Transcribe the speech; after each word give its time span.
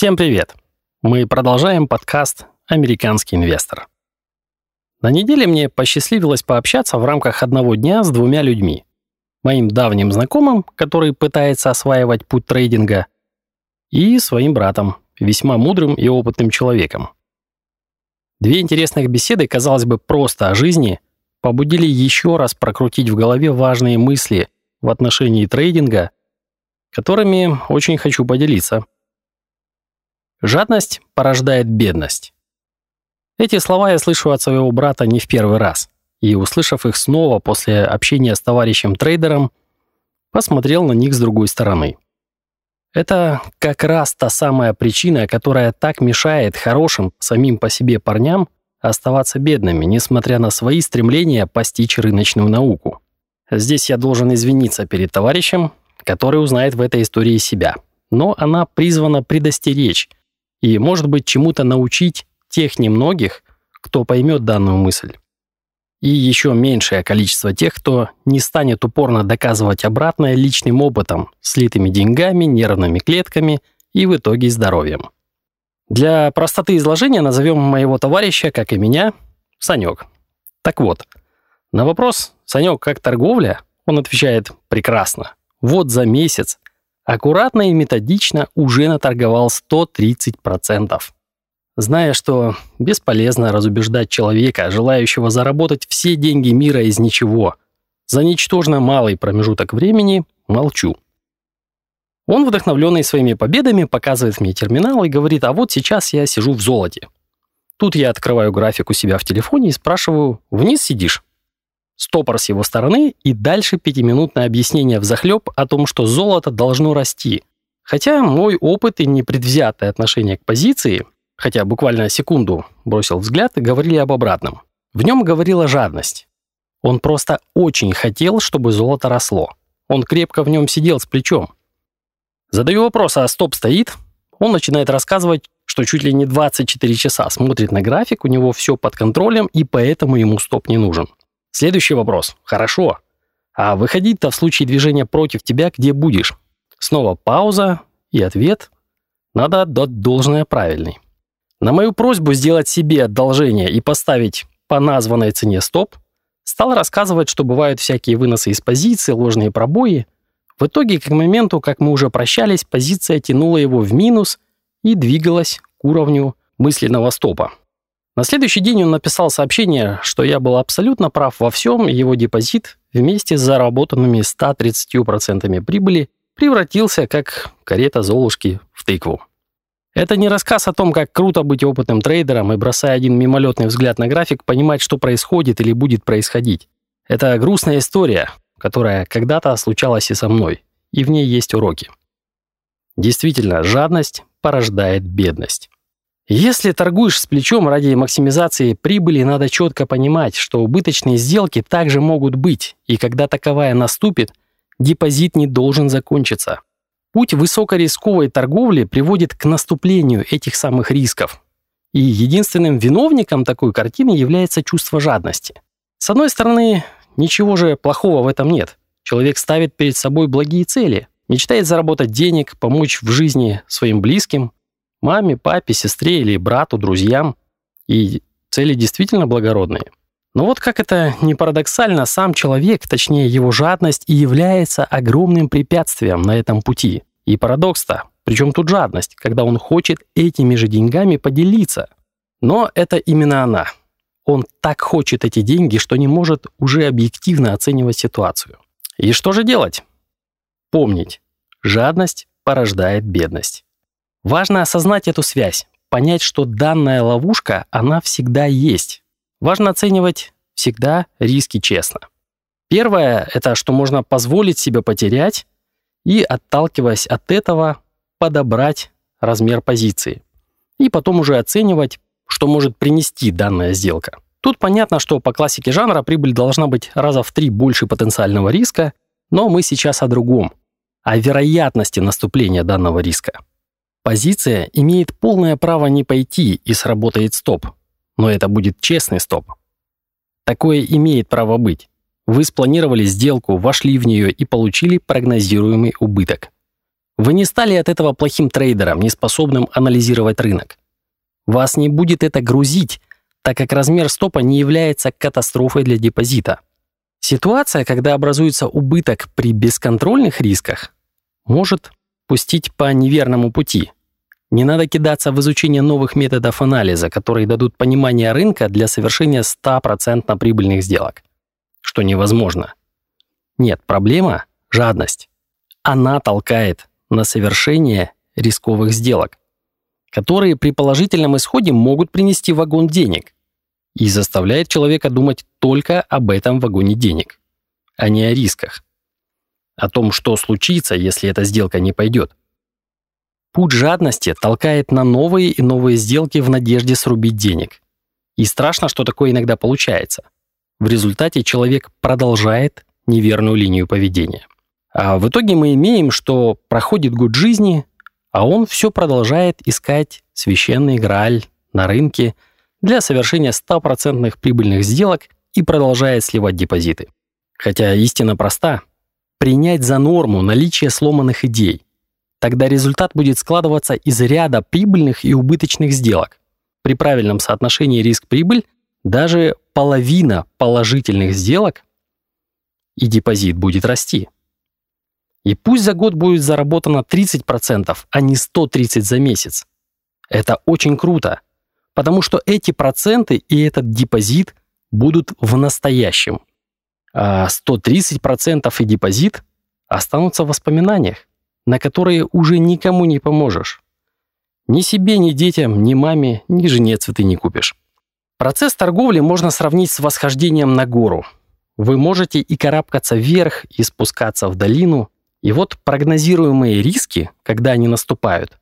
Всем 0.00 0.16
привет! 0.16 0.54
Мы 1.02 1.26
продолжаем 1.26 1.86
подкаст 1.86 2.46
«Американский 2.66 3.36
инвестор». 3.36 3.86
На 5.02 5.10
неделе 5.10 5.46
мне 5.46 5.68
посчастливилось 5.68 6.42
пообщаться 6.42 6.96
в 6.96 7.04
рамках 7.04 7.42
одного 7.42 7.74
дня 7.74 8.02
с 8.02 8.10
двумя 8.10 8.40
людьми. 8.40 8.86
Моим 9.42 9.68
давним 9.68 10.10
знакомым, 10.10 10.64
который 10.74 11.12
пытается 11.12 11.68
осваивать 11.68 12.26
путь 12.26 12.46
трейдинга, 12.46 13.08
и 13.90 14.18
своим 14.20 14.54
братом, 14.54 14.96
весьма 15.18 15.58
мудрым 15.58 15.92
и 15.92 16.08
опытным 16.08 16.48
человеком. 16.48 17.10
Две 18.40 18.60
интересных 18.60 19.06
беседы, 19.10 19.46
казалось 19.46 19.84
бы, 19.84 19.98
просто 19.98 20.48
о 20.48 20.54
жизни, 20.54 20.98
побудили 21.42 21.84
еще 21.84 22.38
раз 22.38 22.54
прокрутить 22.54 23.10
в 23.10 23.16
голове 23.16 23.50
важные 23.50 23.98
мысли 23.98 24.48
в 24.80 24.88
отношении 24.88 25.44
трейдинга, 25.44 26.10
которыми 26.90 27.58
очень 27.68 27.98
хочу 27.98 28.24
поделиться. 28.24 28.86
Жадность 30.42 31.02
порождает 31.14 31.66
бедность. 31.66 32.32
Эти 33.38 33.58
слова 33.58 33.90
я 33.90 33.98
слышу 33.98 34.30
от 34.30 34.40
своего 34.40 34.70
брата 34.72 35.06
не 35.06 35.20
в 35.20 35.28
первый 35.28 35.58
раз, 35.58 35.90
и, 36.20 36.34
услышав 36.34 36.86
их 36.86 36.96
снова 36.96 37.38
после 37.40 37.84
общения 37.84 38.34
с 38.34 38.40
товарищем-трейдером, 38.40 39.50
посмотрел 40.30 40.84
на 40.84 40.92
них 40.92 41.14
с 41.14 41.18
другой 41.18 41.48
стороны. 41.48 41.96
Это 42.92 43.42
как 43.58 43.84
раз 43.84 44.14
та 44.14 44.30
самая 44.30 44.72
причина, 44.72 45.26
которая 45.26 45.72
так 45.72 46.00
мешает 46.00 46.56
хорошим 46.56 47.12
самим 47.18 47.58
по 47.58 47.68
себе 47.68 47.98
парням 48.00 48.48
оставаться 48.80 49.38
бедными, 49.38 49.84
несмотря 49.84 50.38
на 50.38 50.50
свои 50.50 50.80
стремления 50.80 51.46
постичь 51.46 51.98
рыночную 51.98 52.48
науку. 52.48 53.02
Здесь 53.50 53.90
я 53.90 53.98
должен 53.98 54.32
извиниться 54.32 54.86
перед 54.86 55.12
товарищем, 55.12 55.72
который 56.02 56.42
узнает 56.42 56.74
в 56.74 56.80
этой 56.80 57.02
истории 57.02 57.36
себя. 57.36 57.76
Но 58.10 58.34
она 58.38 58.64
призвана 58.64 59.22
предостеречь 59.22 60.08
и, 60.60 60.78
может 60.78 61.06
быть, 61.06 61.24
чему-то 61.24 61.64
научить 61.64 62.26
тех 62.48 62.78
немногих, 62.78 63.42
кто 63.80 64.04
поймет 64.04 64.44
данную 64.44 64.76
мысль. 64.76 65.14
И 66.00 66.08
еще 66.08 66.54
меньшее 66.54 67.04
количество 67.04 67.54
тех, 67.54 67.74
кто 67.74 68.08
не 68.24 68.40
станет 68.40 68.84
упорно 68.84 69.22
доказывать 69.22 69.84
обратное 69.84 70.34
личным 70.34 70.80
опытом, 70.80 71.30
слитыми 71.40 71.90
деньгами, 71.90 72.46
нервными 72.46 72.98
клетками 72.98 73.60
и 73.92 74.06
в 74.06 74.16
итоге 74.16 74.48
здоровьем. 74.48 75.10
Для 75.88 76.30
простоты 76.30 76.76
изложения 76.76 77.20
назовем 77.20 77.58
моего 77.58 77.98
товарища, 77.98 78.50
как 78.50 78.72
и 78.72 78.78
меня, 78.78 79.12
Санек. 79.58 80.06
Так 80.62 80.80
вот, 80.80 81.06
на 81.72 81.84
вопрос 81.84 82.32
«Санек, 82.44 82.80
как 82.80 83.00
торговля?» 83.00 83.60
он 83.86 83.98
отвечает 83.98 84.52
«Прекрасно. 84.68 85.34
Вот 85.60 85.90
за 85.90 86.06
месяц 86.06 86.58
аккуратно 87.04 87.70
и 87.70 87.72
методично 87.72 88.48
уже 88.54 88.88
наторговал 88.88 89.48
130%. 89.48 91.00
Зная, 91.76 92.12
что 92.12 92.56
бесполезно 92.78 93.52
разубеждать 93.52 94.10
человека, 94.10 94.70
желающего 94.70 95.30
заработать 95.30 95.86
все 95.88 96.16
деньги 96.16 96.50
мира 96.50 96.82
из 96.82 96.98
ничего, 96.98 97.54
за 98.06 98.22
ничтожно 98.22 98.80
малый 98.80 99.16
промежуток 99.16 99.72
времени, 99.72 100.24
молчу. 100.48 100.96
Он, 102.26 102.44
вдохновленный 102.46 103.02
своими 103.02 103.34
победами, 103.34 103.84
показывает 103.84 104.40
мне 104.40 104.52
терминал 104.52 105.02
и 105.04 105.08
говорит, 105.08 105.44
а 105.44 105.52
вот 105.52 105.70
сейчас 105.70 106.12
я 106.12 106.26
сижу 106.26 106.52
в 106.52 106.60
золоте. 106.60 107.08
Тут 107.76 107.96
я 107.96 108.10
открываю 108.10 108.52
график 108.52 108.90
у 108.90 108.92
себя 108.92 109.16
в 109.16 109.24
телефоне 109.24 109.70
и 109.70 109.72
спрашиваю, 109.72 110.40
вниз 110.50 110.82
сидишь? 110.82 111.24
Стопор 112.00 112.38
с 112.38 112.48
его 112.48 112.62
стороны 112.62 113.14
и 113.22 113.34
дальше 113.34 113.76
пятиминутное 113.76 114.46
объяснение 114.46 115.00
в 115.00 115.04
захлеб 115.04 115.50
о 115.54 115.66
том, 115.66 115.86
что 115.86 116.06
золото 116.06 116.50
должно 116.50 116.94
расти. 116.94 117.44
Хотя 117.82 118.22
мой 118.22 118.56
опыт 118.56 119.00
и 119.00 119.06
непредвзятое 119.06 119.90
отношение 119.90 120.38
к 120.38 120.44
позиции, 120.44 121.04
хотя 121.36 121.64
буквально 121.66 122.08
секунду 122.08 122.64
бросил 122.86 123.18
взгляд, 123.18 123.52
говорили 123.54 123.96
об 123.96 124.12
обратном. 124.12 124.62
В 124.94 125.02
нем 125.02 125.22
говорила 125.24 125.68
жадность. 125.68 126.26
Он 126.80 127.00
просто 127.00 127.38
очень 127.54 127.92
хотел, 127.92 128.40
чтобы 128.40 128.72
золото 128.72 129.10
росло. 129.10 129.52
Он 129.88 130.02
крепко 130.02 130.42
в 130.42 130.48
нем 130.48 130.68
сидел 130.68 131.00
с 131.00 131.06
плечом. 131.06 131.50
Задаю 132.50 132.84
вопрос, 132.84 133.18
а 133.18 133.28
стоп 133.28 133.54
стоит? 133.54 133.92
Он 134.38 134.52
начинает 134.52 134.88
рассказывать, 134.88 135.50
что 135.66 135.84
чуть 135.84 136.02
ли 136.02 136.14
не 136.14 136.24
24 136.24 136.94
часа 136.94 137.28
смотрит 137.28 137.72
на 137.72 137.82
график, 137.82 138.24
у 138.24 138.28
него 138.28 138.52
все 138.52 138.78
под 138.78 138.96
контролем, 138.96 139.46
и 139.52 139.64
поэтому 139.64 140.16
ему 140.16 140.38
стоп 140.38 140.68
не 140.68 140.78
нужен. 140.78 141.06
Следующий 141.50 141.94
вопрос. 141.94 142.36
Хорошо. 142.44 142.98
А 143.54 143.76
выходить-то 143.76 144.30
в 144.30 144.34
случае 144.34 144.66
движения 144.66 145.06
против 145.06 145.42
тебя 145.42 145.70
где 145.76 145.92
будешь? 145.92 146.34
Снова 146.78 147.14
пауза 147.14 147.80
и 148.10 148.22
ответ. 148.22 148.70
Надо 149.34 149.62
отдать 149.62 150.00
должное 150.00 150.44
правильный. 150.44 150.98
На 151.60 151.72
мою 151.72 151.92
просьбу 151.92 152.32
сделать 152.32 152.68
себе 152.68 153.04
одолжение 153.04 153.70
и 153.70 153.80
поставить 153.80 154.46
по 154.66 154.80
названной 154.80 155.32
цене 155.32 155.60
стоп, 155.60 155.96
стал 156.44 156.74
рассказывать, 156.74 157.28
что 157.28 157.44
бывают 157.44 157.80
всякие 157.80 158.16
выносы 158.16 158.50
из 158.50 158.60
позиции, 158.60 159.12
ложные 159.12 159.50
пробои. 159.50 160.06
В 160.58 160.66
итоге, 160.66 161.00
к 161.00 161.08
моменту, 161.08 161.60
как 161.60 161.80
мы 161.80 161.90
уже 161.90 162.08
прощались, 162.08 162.64
позиция 162.64 163.18
тянула 163.20 163.58
его 163.58 163.80
в 163.80 163.92
минус 163.92 164.38
и 164.82 164.94
двигалась 164.94 165.60
к 165.78 165.84
уровню 165.84 166.36
мысленного 166.58 167.10
стопа. 167.10 167.52
На 168.20 168.24
следующий 168.24 168.60
день 168.60 168.84
он 168.84 168.90
написал 168.90 169.30
сообщение, 169.30 169.98
что 170.02 170.22
я 170.22 170.40
был 170.40 170.58
абсолютно 170.58 171.08
прав 171.08 171.36
во 171.38 171.50
всем, 171.50 171.88
и 171.88 171.94
его 171.94 172.16
депозит 172.16 172.76
вместе 172.92 173.38
с 173.38 173.40
заработанными 173.40 174.18
130% 174.20 175.62
прибыли 175.62 176.10
превратился, 176.34 177.06
как 177.06 177.50
карета 177.64 178.02
Золушки, 178.02 178.60
в 178.74 178.84
тыкву. 178.84 179.22
Это 179.94 180.18
не 180.18 180.28
рассказ 180.28 180.68
о 180.68 180.74
том, 180.74 180.92
как 180.92 181.10
круто 181.12 181.44
быть 181.44 181.64
опытным 181.64 182.02
трейдером 182.02 182.52
и, 182.52 182.58
бросая 182.58 182.92
один 182.92 183.18
мимолетный 183.18 183.68
взгляд 183.68 183.98
на 183.98 184.06
график, 184.06 184.44
понимать, 184.44 184.82
что 184.82 184.98
происходит 184.98 185.62
или 185.62 185.72
будет 185.72 186.04
происходить. 186.04 186.68
Это 187.08 187.38
грустная 187.38 187.78
история, 187.78 188.28
которая 188.58 189.06
когда-то 189.06 189.56
случалась 189.56 190.10
и 190.10 190.14
со 190.14 190.28
мной, 190.28 190.62
и 190.92 191.04
в 191.04 191.10
ней 191.10 191.24
есть 191.24 191.54
уроки. 191.54 191.88
Действительно, 192.98 193.62
жадность 193.62 194.24
порождает 194.42 195.04
бедность. 195.04 195.69
Если 196.32 196.70
торгуешь 196.70 197.18
с 197.18 197.26
плечом 197.26 197.68
ради 197.68 197.92
максимизации 197.94 198.74
прибыли, 198.74 199.24
надо 199.24 199.48
четко 199.48 199.84
понимать, 199.84 200.36
что 200.36 200.60
убыточные 200.60 201.16
сделки 201.16 201.60
также 201.60 202.00
могут 202.00 202.36
быть, 202.36 202.76
и 202.86 202.96
когда 202.98 203.26
таковая 203.26 203.74
наступит, 203.74 204.32
депозит 204.78 205.34
не 205.34 205.48
должен 205.48 205.90
закончиться. 205.90 206.60
Путь 207.12 207.34
высокорисковой 207.34 208.30
торговли 208.30 208.84
приводит 208.84 209.34
к 209.34 209.44
наступлению 209.44 210.24
этих 210.30 210.54
самых 210.54 210.92
рисков. 210.92 211.42
И 211.92 211.98
единственным 211.98 212.78
виновником 212.78 213.44
такой 213.44 213.72
картины 213.72 214.10
является 214.10 214.62
чувство 214.62 215.00
жадности. 215.00 215.60
С 215.98 216.10
одной 216.10 216.30
стороны, 216.30 216.84
ничего 217.16 217.56
же 217.56 217.74
плохого 217.76 218.22
в 218.22 218.28
этом 218.28 218.52
нет. 218.52 218.78
Человек 219.02 219.36
ставит 219.36 219.74
перед 219.74 219.96
собой 219.96 220.28
благие 220.28 220.62
цели, 220.62 221.08
мечтает 221.28 221.66
заработать 221.66 222.12
денег, 222.12 222.56
помочь 222.56 223.02
в 223.02 223.10
жизни 223.10 223.62
своим 223.66 224.00
близким, 224.00 224.52
Маме, 225.00 225.36
папе, 225.36 225.74
сестре 225.74 226.20
или 226.20 226.36
брату, 226.36 226.78
друзьям. 226.78 227.36
И 227.86 228.22
цели 228.50 228.74
действительно 228.74 229.26
благородные. 229.26 229.90
Но 230.34 230.46
вот 230.46 230.60
как 230.60 230.78
это 230.78 231.14
не 231.22 231.34
парадоксально, 231.34 232.06
сам 232.06 232.34
человек, 232.34 232.86
точнее 232.86 233.26
его 233.26 233.50
жадность, 233.50 234.04
и 234.06 234.14
является 234.14 234.84
огромным 234.84 235.48
препятствием 235.48 236.22
на 236.22 236.36
этом 236.36 236.62
пути. 236.62 237.02
И 237.24 237.36
парадокс-то, 237.36 238.04
причем 238.24 238.52
тут 238.52 238.68
жадность, 238.68 239.16
когда 239.16 239.44
он 239.44 239.58
хочет 239.58 239.98
этими 240.14 240.54
же 240.54 240.68
деньгами 240.68 241.16
поделиться. 241.16 241.88
Но 242.40 242.70
это 242.74 242.96
именно 242.96 243.42
она. 243.42 243.66
Он 244.24 244.44
так 244.60 244.80
хочет 244.80 245.24
эти 245.24 245.40
деньги, 245.40 245.78
что 245.78 245.96
не 245.96 246.06
может 246.06 246.46
уже 246.58 246.86
объективно 246.86 247.52
оценивать 247.52 247.98
ситуацию. 247.98 248.58
И 248.98 249.12
что 249.12 249.32
же 249.32 249.42
делать? 249.42 249.82
Помнить, 250.70 251.20
жадность 251.62 252.28
порождает 252.44 253.04
бедность. 253.04 253.64
Важно 254.22 254.62
осознать 254.62 255.08
эту 255.08 255.22
связь, 255.22 255.66
понять, 255.88 256.22
что 256.22 256.44
данная 256.44 257.02
ловушка, 257.02 257.66
она 257.70 258.00
всегда 258.00 258.44
есть. 258.44 259.02
Важно 259.40 259.70
оценивать 259.70 260.34
всегда 260.54 261.06
риски 261.18 261.58
честно. 261.58 262.00
Первое– 262.68 263.28
это 263.34 263.54
что 263.54 263.72
можно 263.72 264.02
позволить 264.02 264.58
себе 264.58 264.82
потерять 264.82 265.46
и, 266.04 266.22
отталкиваясь 266.22 267.06
от 267.06 267.30
этого, 267.30 267.78
подобрать 268.18 268.92
размер 269.20 269.62
позиции. 269.62 270.22
И 270.78 270.88
потом 270.88 271.20
уже 271.20 271.38
оценивать, 271.38 271.98
что 272.28 272.46
может 272.46 272.76
принести 272.76 273.30
данная 273.30 273.72
сделка. 273.72 274.18
Тут 274.40 274.58
понятно, 274.58 275.00
что 275.00 275.20
по 275.20 275.32
классике 275.32 275.72
жанра 275.72 276.02
прибыль 276.02 276.32
должна 276.32 276.66
быть 276.66 276.90
раза 276.94 277.22
в 277.22 277.32
три 277.32 277.50
больше 277.50 277.86
потенциального 277.86 278.50
риска, 278.50 278.92
но 279.30 279.48
мы 279.48 279.62
сейчас 279.62 280.02
о 280.02 280.08
другом, 280.08 280.52
о 281.02 281.18
вероятности 281.18 282.00
наступления 282.00 282.62
данного 282.64 283.00
риска. 283.00 283.40
Позиция 284.02 284.70
имеет 284.72 285.16
полное 285.18 285.56
право 285.56 285.86
не 285.86 286.04
пойти 286.04 286.60
и 286.64 286.72
сработает 286.72 287.34
стоп, 287.34 287.66
но 288.16 288.30
это 288.30 288.48
будет 288.48 288.80
честный 288.80 289.20
стоп. 289.20 289.52
Такое 290.44 290.80
имеет 290.80 291.28
право 291.28 291.58
быть. 291.58 291.90
Вы 292.26 292.44
спланировали 292.44 293.04
сделку, 293.04 293.56
вошли 293.56 293.98
в 293.98 294.06
нее 294.06 294.30
и 294.30 294.44
получили 294.44 294.98
прогнозируемый 294.98 295.94
убыток. 296.00 296.50
Вы 297.18 297.34
не 297.34 297.44
стали 297.44 297.74
от 297.74 297.88
этого 297.88 298.14
плохим 298.14 298.48
трейдером, 298.48 299.00
не 299.00 299.10
способным 299.10 299.68
анализировать 299.72 300.40
рынок. 300.40 300.78
Вас 301.46 301.76
не 301.76 301.88
будет 301.88 302.22
это 302.22 302.40
грузить, 302.40 303.00
так 303.42 303.56
как 303.56 303.72
размер 303.72 304.08
стопа 304.08 304.38
не 304.38 304.58
является 304.58 305.12
катастрофой 305.12 305.82
для 305.84 305.98
депозита. 305.98 306.60
Ситуация, 307.20 307.84
когда 307.84 308.14
образуется 308.14 308.66
убыток 308.66 309.28
при 309.34 309.52
бесконтрольных 309.52 310.40
рисках, 310.40 310.94
может 311.44 311.92
пустить 312.30 312.72
по 312.72 312.92
неверному 312.92 313.50
пути. 313.50 313.90
Не 314.52 314.62
надо 314.62 314.86
кидаться 314.86 315.32
в 315.32 315.40
изучение 315.40 315.82
новых 315.82 316.14
методов 316.14 316.62
анализа, 316.62 317.10
которые 317.10 317.44
дадут 317.44 317.76
понимание 317.76 318.30
рынка 318.30 318.68
для 318.68 318.86
совершения 318.86 319.42
100% 319.42 320.38
прибыльных 320.38 320.84
сделок, 320.84 321.24
что 321.80 322.02
невозможно. 322.02 322.74
Нет, 323.58 323.80
проблема– 323.84 324.44
жадность. 324.70 325.28
Она 325.82 326.20
толкает 326.20 326.88
на 327.10 327.24
совершение 327.24 328.12
рисковых 328.36 328.92
сделок, 328.92 329.36
которые 330.08 330.54
при 330.54 330.70
положительном 330.70 331.36
исходе 331.36 331.72
могут 331.72 332.12
принести 332.12 332.52
вагон 332.52 332.86
денег 332.86 333.34
и 333.96 334.08
заставляет 334.08 334.68
человека 334.68 335.10
думать 335.10 335.44
только 335.58 336.02
об 336.02 336.30
этом 336.30 336.60
вагоне 336.60 336.94
денег, 336.94 337.40
а 337.96 338.08
не 338.08 338.22
о 338.22 338.32
рисках 338.32 338.84
о 339.80 339.88
том, 339.88 340.12
что 340.12 340.36
случится, 340.36 340.94
если 340.94 341.28
эта 341.28 341.44
сделка 341.44 341.80
не 341.80 341.92
пойдет. 341.92 342.32
Путь 343.52 343.72
жадности 343.72 344.34
толкает 344.40 344.92
на 344.92 345.02
новые 345.02 345.50
и 345.50 345.62
новые 345.62 345.96
сделки 345.96 346.38
в 346.38 346.50
надежде 346.50 346.94
срубить 346.94 347.36
денег. 347.36 347.80
И 348.36 348.44
страшно, 348.44 348.88
что 348.88 349.04
такое 349.04 349.32
иногда 349.32 349.56
получается. 349.56 350.22
В 350.78 350.86
результате 350.86 351.42
человек 351.42 351.90
продолжает 352.00 352.84
неверную 353.06 353.56
линию 353.56 353.86
поведения. 353.86 354.46
А 354.92 355.18
в 355.18 355.28
итоге 355.28 355.56
мы 355.56 355.74
имеем, 355.74 356.10
что 356.10 356.58
проходит 356.68 357.12
год 357.12 357.34
жизни, 357.34 357.86
а 358.32 358.46
он 358.46 358.66
все 358.66 358.90
продолжает 358.90 359.60
искать 359.66 360.22
священный 360.32 360.98
грааль 360.98 361.44
на 361.72 361.86
рынке 361.86 362.34
для 362.82 363.00
совершения 363.00 363.52
стопроцентных 363.52 364.38
прибыльных 364.38 364.84
сделок 364.84 365.22
и 365.54 365.62
продолжает 365.62 366.24
сливать 366.24 366.56
депозиты. 366.56 367.08
Хотя 367.58 367.94
истина 367.94 368.36
проста 368.36 368.82
принять 369.40 369.82
за 369.82 369.98
норму 369.98 370.42
наличие 370.42 370.90
сломанных 370.90 371.46
идей. 371.46 371.82
Тогда 372.40 372.68
результат 372.68 373.12
будет 373.14 373.38
складываться 373.38 373.94
из 373.94 374.20
ряда 374.20 374.60
прибыльных 374.60 375.24
и 375.24 375.32
убыточных 375.32 375.92
сделок. 375.92 376.38
При 376.82 376.94
правильном 376.94 377.40
соотношении 377.40 378.02
риск-прибыль 378.02 378.66
даже 379.02 379.56
половина 379.72 380.44
положительных 380.58 381.34
сделок 381.34 381.82
и 382.98 383.06
депозит 383.06 383.56
будет 383.56 383.86
расти. 383.86 384.28
И 385.44 385.54
пусть 385.54 385.84
за 385.84 385.94
год 385.94 386.12
будет 386.12 386.42
заработано 386.42 386.98
30%, 386.98 387.96
а 388.10 388.20
не 388.20 388.36
130 388.36 389.04
за 389.04 389.18
месяц. 389.18 389.66
Это 390.28 390.60
очень 390.66 390.98
круто, 390.98 391.40
потому 391.94 392.20
что 392.20 392.42
эти 392.44 392.72
проценты 392.72 393.36
и 393.36 393.62
этот 393.62 393.90
депозит 393.90 394.54
будут 394.90 395.32
в 395.40 395.56
настоящем 395.56 396.40
130% 397.14 398.72
и 398.78 398.84
депозит 398.84 399.42
останутся 399.88 400.44
в 400.44 400.48
воспоминаниях, 400.48 401.26
на 401.66 401.78
которые 401.78 402.26
уже 402.30 402.58
никому 402.58 403.04
не 403.04 403.18
поможешь. 403.18 403.82
Ни 404.68 404.82
себе, 404.82 405.18
ни 405.18 405.32
детям, 405.32 405.82
ни 405.82 405.94
маме, 405.94 406.44
ни 406.46 406.68
жене 406.68 406.96
цветы 406.96 407.24
не 407.24 407.36
купишь. 407.36 407.74
Процесс 408.38 408.74
торговли 408.74 409.20
можно 409.20 409.50
сравнить 409.50 409.90
с 409.90 410.00
восхождением 410.00 410.74
на 410.74 410.86
гору. 410.86 411.26
Вы 411.76 411.98
можете 411.98 412.40
и 412.40 412.56
карабкаться 412.56 413.16
вверх, 413.16 413.64
и 413.64 413.82
спускаться 413.82 414.48
в 414.48 414.54
долину. 414.54 415.10
И 415.42 415.52
вот 415.52 415.76
прогнозируемые 415.84 416.82
риски, 416.82 417.30
когда 417.42 417.72
они 417.72 417.88
наступают, 417.88 418.58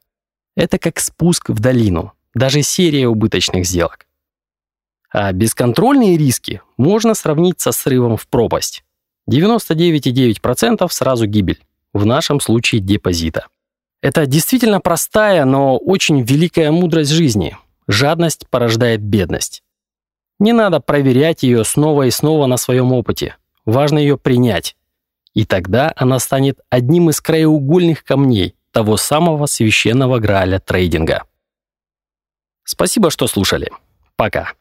это 0.56 0.78
как 0.78 0.98
спуск 0.98 1.50
в 1.50 1.60
долину, 1.60 2.12
даже 2.34 2.62
серия 2.62 3.06
убыточных 3.06 3.66
сделок. 3.66 4.07
А 5.10 5.32
бесконтрольные 5.32 6.16
риски 6.16 6.60
можно 6.76 7.14
сравнить 7.14 7.60
со 7.60 7.72
срывом 7.72 8.16
в 8.16 8.26
пропасть. 8.28 8.84
99,9% 9.30 10.86
сразу 10.90 11.26
гибель, 11.26 11.60
в 11.92 12.04
нашем 12.06 12.40
случае 12.40 12.80
депозита. 12.80 13.46
Это 14.00 14.26
действительно 14.26 14.80
простая, 14.80 15.44
но 15.44 15.76
очень 15.76 16.22
великая 16.22 16.70
мудрость 16.70 17.10
жизни. 17.10 17.56
Жадность 17.86 18.46
порождает 18.48 19.00
бедность. 19.00 19.62
Не 20.38 20.52
надо 20.52 20.80
проверять 20.80 21.42
ее 21.42 21.64
снова 21.64 22.04
и 22.04 22.10
снова 22.10 22.46
на 22.46 22.56
своем 22.58 22.92
опыте. 22.92 23.36
Важно 23.64 23.98
ее 23.98 24.16
принять. 24.16 24.76
И 25.34 25.44
тогда 25.44 25.92
она 25.96 26.18
станет 26.20 26.60
одним 26.70 27.10
из 27.10 27.20
краеугольных 27.20 28.04
камней 28.04 28.54
того 28.70 28.96
самого 28.96 29.46
священного 29.46 30.18
граля 30.20 30.60
трейдинга. 30.60 31.24
Спасибо, 32.64 33.10
что 33.10 33.26
слушали. 33.26 33.70
Пока. 34.16 34.52